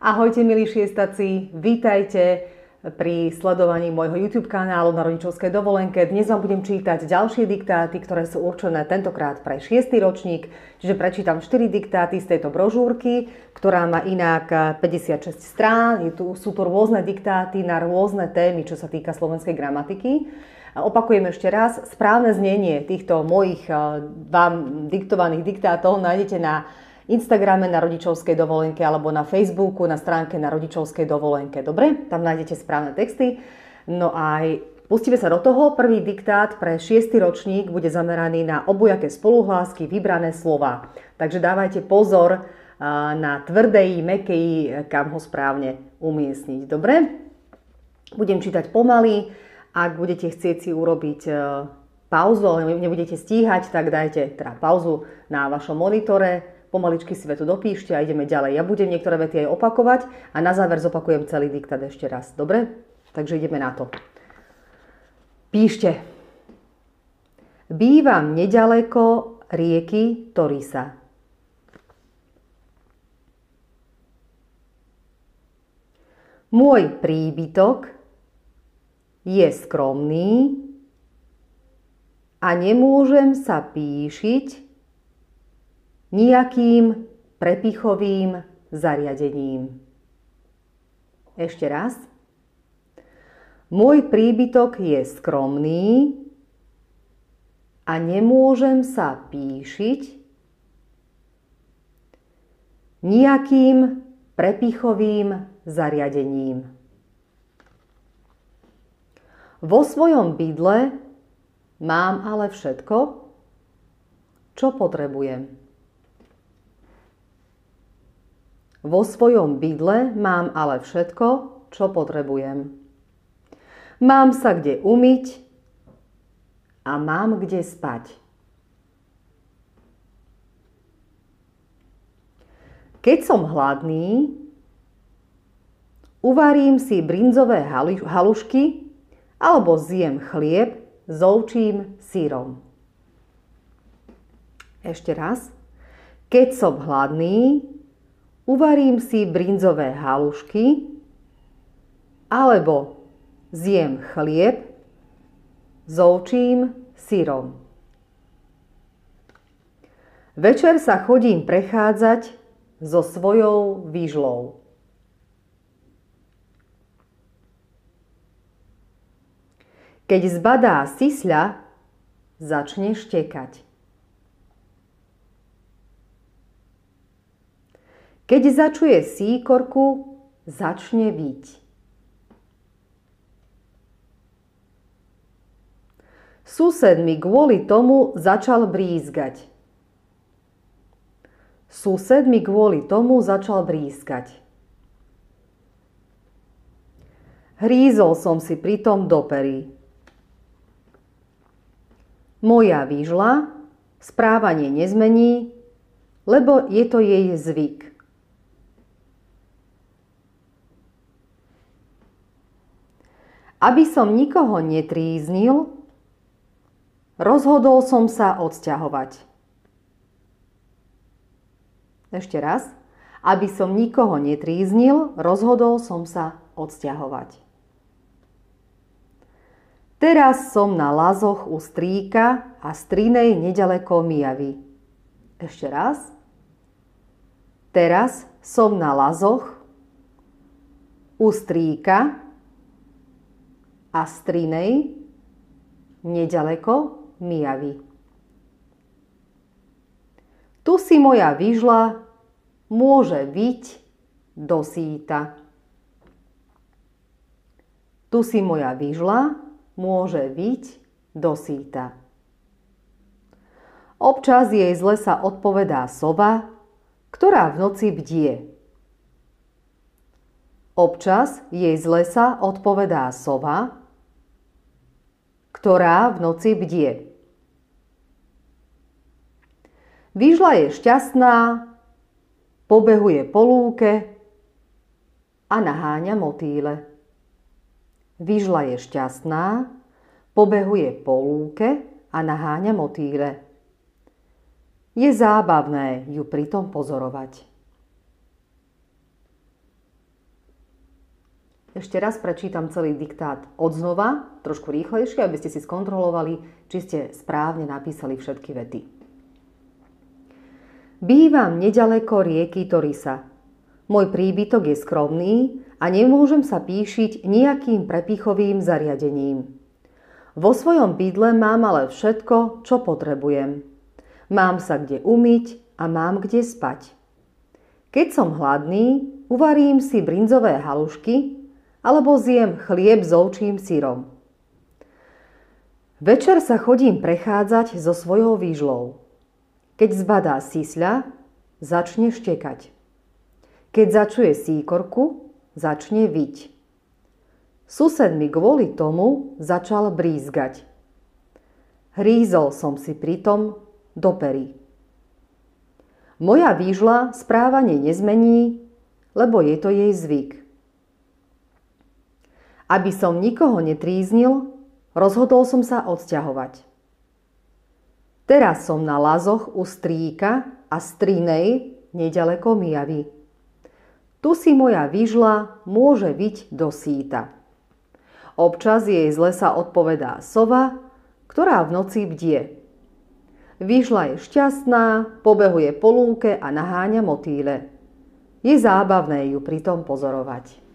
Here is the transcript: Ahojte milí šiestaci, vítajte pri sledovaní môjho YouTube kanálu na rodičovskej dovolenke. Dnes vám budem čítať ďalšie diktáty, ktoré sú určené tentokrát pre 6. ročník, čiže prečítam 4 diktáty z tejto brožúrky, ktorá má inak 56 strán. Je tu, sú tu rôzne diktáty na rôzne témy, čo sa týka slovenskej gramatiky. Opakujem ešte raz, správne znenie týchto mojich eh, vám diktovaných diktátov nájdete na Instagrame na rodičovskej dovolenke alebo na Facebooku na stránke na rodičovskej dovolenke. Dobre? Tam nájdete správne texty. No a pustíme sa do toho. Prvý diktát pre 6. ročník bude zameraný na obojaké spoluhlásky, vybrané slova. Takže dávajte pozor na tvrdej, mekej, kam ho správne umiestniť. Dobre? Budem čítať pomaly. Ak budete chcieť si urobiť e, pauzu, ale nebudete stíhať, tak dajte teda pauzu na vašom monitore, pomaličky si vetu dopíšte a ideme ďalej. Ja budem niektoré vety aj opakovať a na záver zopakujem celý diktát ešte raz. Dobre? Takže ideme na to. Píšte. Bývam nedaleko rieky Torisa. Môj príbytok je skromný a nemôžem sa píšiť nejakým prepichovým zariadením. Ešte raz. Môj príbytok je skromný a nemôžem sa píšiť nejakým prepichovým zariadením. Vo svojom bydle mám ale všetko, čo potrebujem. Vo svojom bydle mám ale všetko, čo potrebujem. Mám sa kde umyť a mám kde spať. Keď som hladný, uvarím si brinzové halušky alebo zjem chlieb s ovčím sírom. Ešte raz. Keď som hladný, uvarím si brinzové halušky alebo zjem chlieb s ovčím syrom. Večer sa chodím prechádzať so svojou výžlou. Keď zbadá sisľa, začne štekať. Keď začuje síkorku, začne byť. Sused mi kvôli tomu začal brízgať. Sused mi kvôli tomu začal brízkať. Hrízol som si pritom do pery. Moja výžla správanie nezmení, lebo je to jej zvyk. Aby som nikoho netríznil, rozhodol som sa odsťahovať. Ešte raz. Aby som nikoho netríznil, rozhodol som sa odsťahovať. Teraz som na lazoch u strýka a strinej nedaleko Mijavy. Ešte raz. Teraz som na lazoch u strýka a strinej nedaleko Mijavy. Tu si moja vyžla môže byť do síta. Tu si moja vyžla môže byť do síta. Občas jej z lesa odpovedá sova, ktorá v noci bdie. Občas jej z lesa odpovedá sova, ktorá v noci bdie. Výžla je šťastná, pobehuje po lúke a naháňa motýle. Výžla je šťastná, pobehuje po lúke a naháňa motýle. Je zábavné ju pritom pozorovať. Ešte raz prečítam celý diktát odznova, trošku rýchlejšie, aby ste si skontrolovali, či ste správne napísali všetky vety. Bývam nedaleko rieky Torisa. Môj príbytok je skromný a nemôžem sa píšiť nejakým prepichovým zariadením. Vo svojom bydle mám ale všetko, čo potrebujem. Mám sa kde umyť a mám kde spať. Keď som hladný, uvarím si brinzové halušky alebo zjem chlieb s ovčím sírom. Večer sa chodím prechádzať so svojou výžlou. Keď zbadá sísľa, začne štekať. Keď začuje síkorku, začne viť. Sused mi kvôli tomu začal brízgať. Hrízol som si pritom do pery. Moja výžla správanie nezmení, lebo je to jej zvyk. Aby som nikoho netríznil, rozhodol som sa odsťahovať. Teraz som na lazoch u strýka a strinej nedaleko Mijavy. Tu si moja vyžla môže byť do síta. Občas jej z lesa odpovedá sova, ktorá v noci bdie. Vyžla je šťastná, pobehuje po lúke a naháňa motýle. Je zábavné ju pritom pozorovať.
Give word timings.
Ahojte 0.00 0.40
milí 0.40 0.64
šiestaci, 0.64 1.52
vítajte 1.52 2.48
pri 2.96 3.36
sledovaní 3.36 3.92
môjho 3.92 4.16
YouTube 4.16 4.48
kanálu 4.48 4.96
na 4.96 5.04
rodičovskej 5.04 5.52
dovolenke. 5.52 6.08
Dnes 6.08 6.32
vám 6.32 6.40
budem 6.40 6.64
čítať 6.64 7.04
ďalšie 7.04 7.44
diktáty, 7.44 8.00
ktoré 8.00 8.24
sú 8.24 8.40
určené 8.40 8.88
tentokrát 8.88 9.44
pre 9.44 9.60
6. 9.60 9.92
ročník, 10.00 10.48
čiže 10.80 10.96
prečítam 10.96 11.44
4 11.44 11.68
diktáty 11.68 12.16
z 12.16 12.32
tejto 12.32 12.48
brožúrky, 12.48 13.28
ktorá 13.52 13.84
má 13.84 14.00
inak 14.00 14.80
56 14.80 15.36
strán. 15.36 16.08
Je 16.08 16.16
tu, 16.16 16.32
sú 16.32 16.56
tu 16.56 16.64
rôzne 16.64 17.04
diktáty 17.04 17.60
na 17.60 17.76
rôzne 17.76 18.24
témy, 18.32 18.64
čo 18.64 18.80
sa 18.80 18.88
týka 18.88 19.12
slovenskej 19.12 19.52
gramatiky. 19.52 20.32
Opakujem 20.80 21.28
ešte 21.28 21.52
raz, 21.52 21.76
správne 21.92 22.32
znenie 22.32 22.88
týchto 22.88 23.20
mojich 23.20 23.68
eh, 23.68 24.00
vám 24.32 24.88
diktovaných 24.88 25.44
diktátov 25.44 26.00
nájdete 26.00 26.40
na 26.40 26.88
Instagrame 27.10 27.66
na 27.66 27.82
rodičovskej 27.82 28.38
dovolenke 28.38 28.86
alebo 28.86 29.10
na 29.10 29.26
Facebooku 29.26 29.82
na 29.82 29.98
stránke 29.98 30.38
na 30.38 30.46
rodičovskej 30.46 31.10
dovolenke. 31.10 31.58
Dobre? 31.66 32.06
Tam 32.06 32.22
nájdete 32.22 32.54
správne 32.54 32.94
texty. 32.94 33.42
No 33.90 34.14
a 34.14 34.46
pustíme 34.86 35.18
sa 35.18 35.26
do 35.26 35.42
toho. 35.42 35.74
Prvý 35.74 35.98
diktát 36.06 36.62
pre 36.62 36.78
6. 36.78 37.10
ročník 37.18 37.66
bude 37.66 37.90
zameraný 37.90 38.46
na 38.46 38.62
obojaké 38.62 39.10
spoluhlásky, 39.10 39.90
vybrané 39.90 40.30
slova. 40.30 40.94
Takže 41.18 41.42
dávajte 41.42 41.82
pozor 41.82 42.46
na 43.18 43.44
tvrdej, 43.44 44.00
mekej, 44.00 44.46
kam 44.88 45.12
ho 45.12 45.20
správne 45.20 45.82
umiestniť. 46.00 46.62
Dobre? 46.64 46.94
Budem 48.14 48.38
čítať 48.38 48.70
pomaly. 48.70 49.34
Ak 49.70 49.98
budete 49.98 50.30
chcieť 50.30 50.66
si 50.66 50.70
urobiť 50.74 51.20
e, 51.30 51.32
pauzu, 52.10 52.42
ale 52.42 52.74
nebudete 52.74 53.14
stíhať, 53.14 53.70
tak 53.70 53.94
dajte 53.94 54.34
teda 54.34 54.58
pauzu 54.58 55.06
na 55.30 55.46
vašom 55.46 55.78
monitore, 55.78 56.42
pomaličky 56.70 57.18
si 57.18 57.26
vetu 57.26 57.42
dopíšte 57.42 57.92
a 57.92 58.00
ideme 58.00 58.24
ďalej. 58.24 58.56
Ja 58.56 58.62
budem 58.62 58.88
niektoré 58.88 59.18
vety 59.18 59.44
aj 59.44 59.52
opakovať 59.52 60.00
a 60.32 60.38
na 60.38 60.54
záver 60.54 60.78
zopakujem 60.78 61.26
celý 61.26 61.50
diktát 61.50 61.82
ešte 61.82 62.06
raz. 62.06 62.32
Dobre? 62.38 62.70
Takže 63.10 63.36
ideme 63.36 63.58
na 63.58 63.74
to. 63.74 63.90
Píšte. 65.50 65.98
Bývam 67.70 68.38
nedaleko 68.38 69.38
rieky 69.50 70.30
Torisa. 70.30 70.94
Môj 76.50 76.98
príbytok 76.98 77.94
je 79.22 79.46
skromný 79.54 80.58
a 82.42 82.58
nemôžem 82.58 83.38
sa 83.38 83.62
píšiť 83.62 84.69
nejakým 86.10 87.06
prepichovým 87.38 88.42
zariadením. 88.74 89.80
Ešte 91.38 91.66
raz. 91.70 91.96
Môj 93.70 94.10
príbytok 94.10 94.82
je 94.82 95.00
skromný 95.06 96.18
a 97.86 97.96
nemôžem 98.02 98.82
sa 98.82 99.14
píšiť 99.30 100.18
nejakým 103.06 104.02
prepichovým 104.34 105.46
zariadením. 105.64 106.66
Vo 109.60 109.80
svojom 109.84 110.40
bydle 110.40 110.96
mám 111.80 112.14
ale 112.24 112.48
všetko, 112.48 112.96
čo 114.56 114.66
potrebujem. 114.74 115.69
Vo 118.80 119.04
svojom 119.04 119.60
bydle 119.60 120.16
mám 120.16 120.56
ale 120.56 120.80
všetko, 120.80 121.26
čo 121.68 121.92
potrebujem. 121.92 122.72
Mám 124.00 124.32
sa 124.32 124.56
kde 124.56 124.80
umyť 124.80 125.36
a 126.88 126.96
mám 126.96 127.36
kde 127.44 127.60
spať. 127.60 128.16
Keď 133.00 133.18
som 133.24 133.48
hladný, 133.48 134.32
uvarím 136.24 136.80
si 136.80 137.00
brinzové 137.04 137.64
halušky 138.04 138.88
alebo 139.40 139.76
zjem 139.80 140.20
chlieb 140.20 140.80
s 141.08 141.18
ovčím 141.20 141.96
sírom. 142.00 142.60
Ešte 144.84 145.12
raz. 145.12 145.52
Keď 146.32 146.48
som 146.56 146.80
hladný, 146.80 147.64
uvarím 148.50 148.98
si 148.98 149.22
brinzové 149.26 149.94
halušky 149.94 150.90
alebo 152.26 153.06
zjem 153.54 154.02
chlieb 154.10 154.66
s 155.86 155.96
ovčím 156.02 156.74
syrom. 156.98 157.54
Večer 160.34 160.82
sa 160.82 160.98
chodím 161.06 161.46
prechádzať 161.46 162.34
so 162.82 163.06
svojou 163.06 163.86
výžlou. 163.86 164.58
Keď 170.10 170.22
zbadá 170.26 170.90
sisľa, 170.90 171.62
začne 172.42 172.98
štekať. 172.98 173.69
Keď 178.30 178.42
začuje 178.54 179.02
síkorku, 179.02 180.06
začne 180.46 181.10
byť. 181.10 181.44
Sused 186.46 187.02
mi 187.02 187.18
kvôli 187.18 187.66
tomu 187.66 188.14
začal 188.14 188.70
brízgať. 188.70 189.50
Sused 191.66 192.30
mi 192.30 192.38
kvôli 192.38 192.86
tomu 192.86 193.18
začal 193.18 193.66
brízkať. 193.66 194.30
Hrízol 197.58 198.14
som 198.14 198.38
si 198.38 198.54
pritom 198.54 199.10
do 199.10 199.26
pery. 199.26 199.66
Moja 202.46 202.86
výžla 202.86 203.50
správanie 203.98 204.70
nezmení, 204.70 205.50
lebo 206.30 206.70
je 206.70 206.84
to 206.86 207.02
jej 207.02 207.34
zvyk. 207.34 207.90
Aby 213.60 213.84
som 213.84 214.16
nikoho 214.16 214.64
netríznil, 214.64 215.68
rozhodol 217.20 217.84
som 217.84 218.08
sa 218.08 218.40
odsťahovať. 218.40 219.20
Ešte 222.10 222.40
raz. 222.40 222.64
Aby 223.20 223.52
som 223.52 223.76
nikoho 223.76 224.16
netríznil, 224.16 225.12
rozhodol 225.20 225.76
som 225.76 226.08
sa 226.08 226.40
odsťahovať. 226.56 227.36
Teraz 230.00 230.56
som 230.56 230.80
na 230.80 230.88
lazoch 230.88 231.44
u 231.44 231.60
strýka 231.60 232.56
a 232.64 232.72
strinej 232.72 233.36
nedaleko 233.36 234.00
Mijavy. 234.00 234.56
Ešte 235.36 235.68
raz. 235.68 236.00
Teraz 237.76 238.24
som 238.40 238.80
na 238.80 238.96
lazoch 238.96 239.60
u 241.20 241.28
strýka 241.28 242.29
a 243.90 244.06
strinej 244.06 244.94
nedaleko 246.06 247.02
Mijavy. 247.20 247.76
Tu 250.64 250.72
si 250.78 250.96
moja 250.96 251.36
vyžla 251.36 252.00
môže 252.70 253.26
byť 253.26 253.62
do 254.36 254.60
síta. 254.64 255.36
Tu 258.08 258.20
si 258.22 258.40
moja 258.40 258.72
vyžla 258.76 259.36
môže 259.74 260.30
byť 260.30 260.62
do 261.16 261.32
síta. 261.34 261.96
Občas 264.00 264.48
jej 264.48 264.72
z 264.72 264.80
lesa 264.80 265.20
odpovedá 265.20 265.84
sova, 265.90 266.48
ktorá 267.12 267.52
v 267.52 267.56
noci 267.60 267.92
bdie. 267.92 268.48
Občas 270.72 271.44
jej 271.52 271.76
z 271.76 271.84
lesa 271.84 272.40
odpovedá 272.40 273.12
sova, 273.12 273.79
ktorá 275.60 276.16
v 276.16 276.24
noci 276.24 276.56
bdie. 276.56 277.04
Výžla 280.16 280.56
je 280.64 280.68
šťastná, 280.72 281.68
pobehuje 282.64 283.28
po 283.28 283.44
lúke 283.44 284.08
a 285.52 285.56
naháňa 285.60 286.16
motýle. 286.16 286.88
Výžla 288.16 288.72
je 288.72 288.76
šťastná, 288.80 289.68
pobehuje 290.32 290.96
po 291.04 291.20
lúke 291.20 291.84
a 292.08 292.18
naháňa 292.24 292.72
motýle. 292.72 293.44
Je 294.96 295.12
zábavné 295.12 296.08
ju 296.08 296.24
pritom 296.24 296.72
pozorovať. 296.72 297.49
Ešte 301.70 302.02
raz 302.02 302.18
prečítam 302.18 302.66
celý 302.74 302.98
diktát 302.98 303.46
odznova, 303.54 304.26
trošku 304.42 304.74
rýchlejšie, 304.74 305.22
aby 305.22 305.38
ste 305.38 305.54
si 305.54 305.62
skontrolovali, 305.62 306.42
či 306.66 306.78
ste 306.82 306.98
správne 307.14 307.62
napísali 307.62 308.18
všetky 308.18 308.50
vety. 308.50 308.80
Bývam 310.98 311.62
nedaleko 311.62 312.26
rieky 312.26 312.66
Torisa. 312.66 313.22
Môj 313.86 314.10
príbytok 314.10 314.66
je 314.66 314.76
skromný 314.82 315.34
a 315.78 315.86
nemôžem 315.94 316.42
sa 316.42 316.58
píšiť 316.58 317.22
nejakým 317.22 317.86
prepichovým 317.86 318.58
zariadením. 318.58 319.54
Vo 320.34 320.50
svojom 320.50 320.98
bydle 320.98 321.38
mám 321.38 321.62
ale 321.70 321.86
všetko, 321.86 322.66
čo 322.66 322.82
potrebujem. 322.82 323.62
Mám 324.26 324.58
sa 324.58 324.78
kde 324.78 325.02
umyť 325.06 325.78
a 325.78 325.86
mám 325.86 326.18
kde 326.18 326.42
spať. 326.42 326.90
Keď 327.94 328.06
som 328.10 328.34
hladný, 328.38 329.06
uvarím 329.30 329.78
si 329.78 330.02
brinzové 330.02 330.58
halušky 330.58 331.39
alebo 331.80 332.20
zjem 332.20 332.60
chlieb 332.60 333.04
s 333.04 333.12
ovčím 333.12 333.56
sírom. 333.56 334.08
Večer 336.00 336.40
sa 336.40 336.56
chodím 336.56 337.04
prechádzať 337.04 337.76
so 337.76 337.92
svojou 337.92 338.40
výžlou. 338.40 339.04
Keď 339.76 339.90
zbadá 339.92 340.36
sísľa, 340.40 341.04
začne 341.60 342.08
štekať. 342.08 342.72
Keď 343.72 343.86
začuje 343.92 344.32
síkorku, 344.32 345.32
začne 345.56 346.08
viť. 346.08 346.48
Sused 347.70 348.16
mi 348.16 348.32
kvôli 348.32 348.72
tomu 348.72 349.36
začal 349.38 349.92
brízgať. 349.92 350.64
Hrízol 351.94 352.50
som 352.50 352.80
si 352.80 352.96
pritom 352.96 353.60
do 353.94 354.10
pery. 354.16 354.56
Moja 356.16 356.52
výžla 356.56 357.12
správanie 357.16 357.76
nezmení, 357.76 358.64
lebo 359.14 359.40
je 359.44 359.56
to 359.56 359.68
jej 359.70 359.92
zvyk. 359.94 360.40
Aby 362.70 362.94
som 362.94 363.18
nikoho 363.18 363.58
netríznil, 363.58 364.54
rozhodol 364.94 365.42
som 365.42 365.66
sa 365.66 365.82
odsťahovať. 365.90 366.62
Teraz 368.30 368.70
som 368.70 368.86
na 368.86 368.94
lazoch 368.94 369.50
u 369.50 369.66
strýka 369.66 370.46
a 370.70 370.78
strinej 370.78 371.74
nedaleko 371.90 372.54
Mijavy. 372.54 373.10
Tu 374.22 374.30
si 374.38 374.54
moja 374.54 374.86
vyžla 374.86 375.58
môže 375.66 376.14
byť 376.14 376.54
do 376.54 376.70
síta. 376.70 377.34
Občas 378.38 378.86
jej 378.86 379.10
z 379.10 379.18
lesa 379.18 379.50
odpovedá 379.58 380.22
sova, 380.22 380.78
ktorá 381.26 381.66
v 381.66 381.74
noci 381.74 382.06
bdie. 382.06 382.54
Vyžla 383.58 384.14
je 384.14 384.22
šťastná, 384.22 385.18
pobehuje 385.26 385.74
po 385.74 385.90
lúke 385.90 386.38
a 386.38 386.48
naháňa 386.54 387.02
motýle. 387.02 387.66
Je 388.46 388.56
zábavné 388.56 389.34
ju 389.34 389.42
pritom 389.42 389.82
pozorovať. 389.82 390.69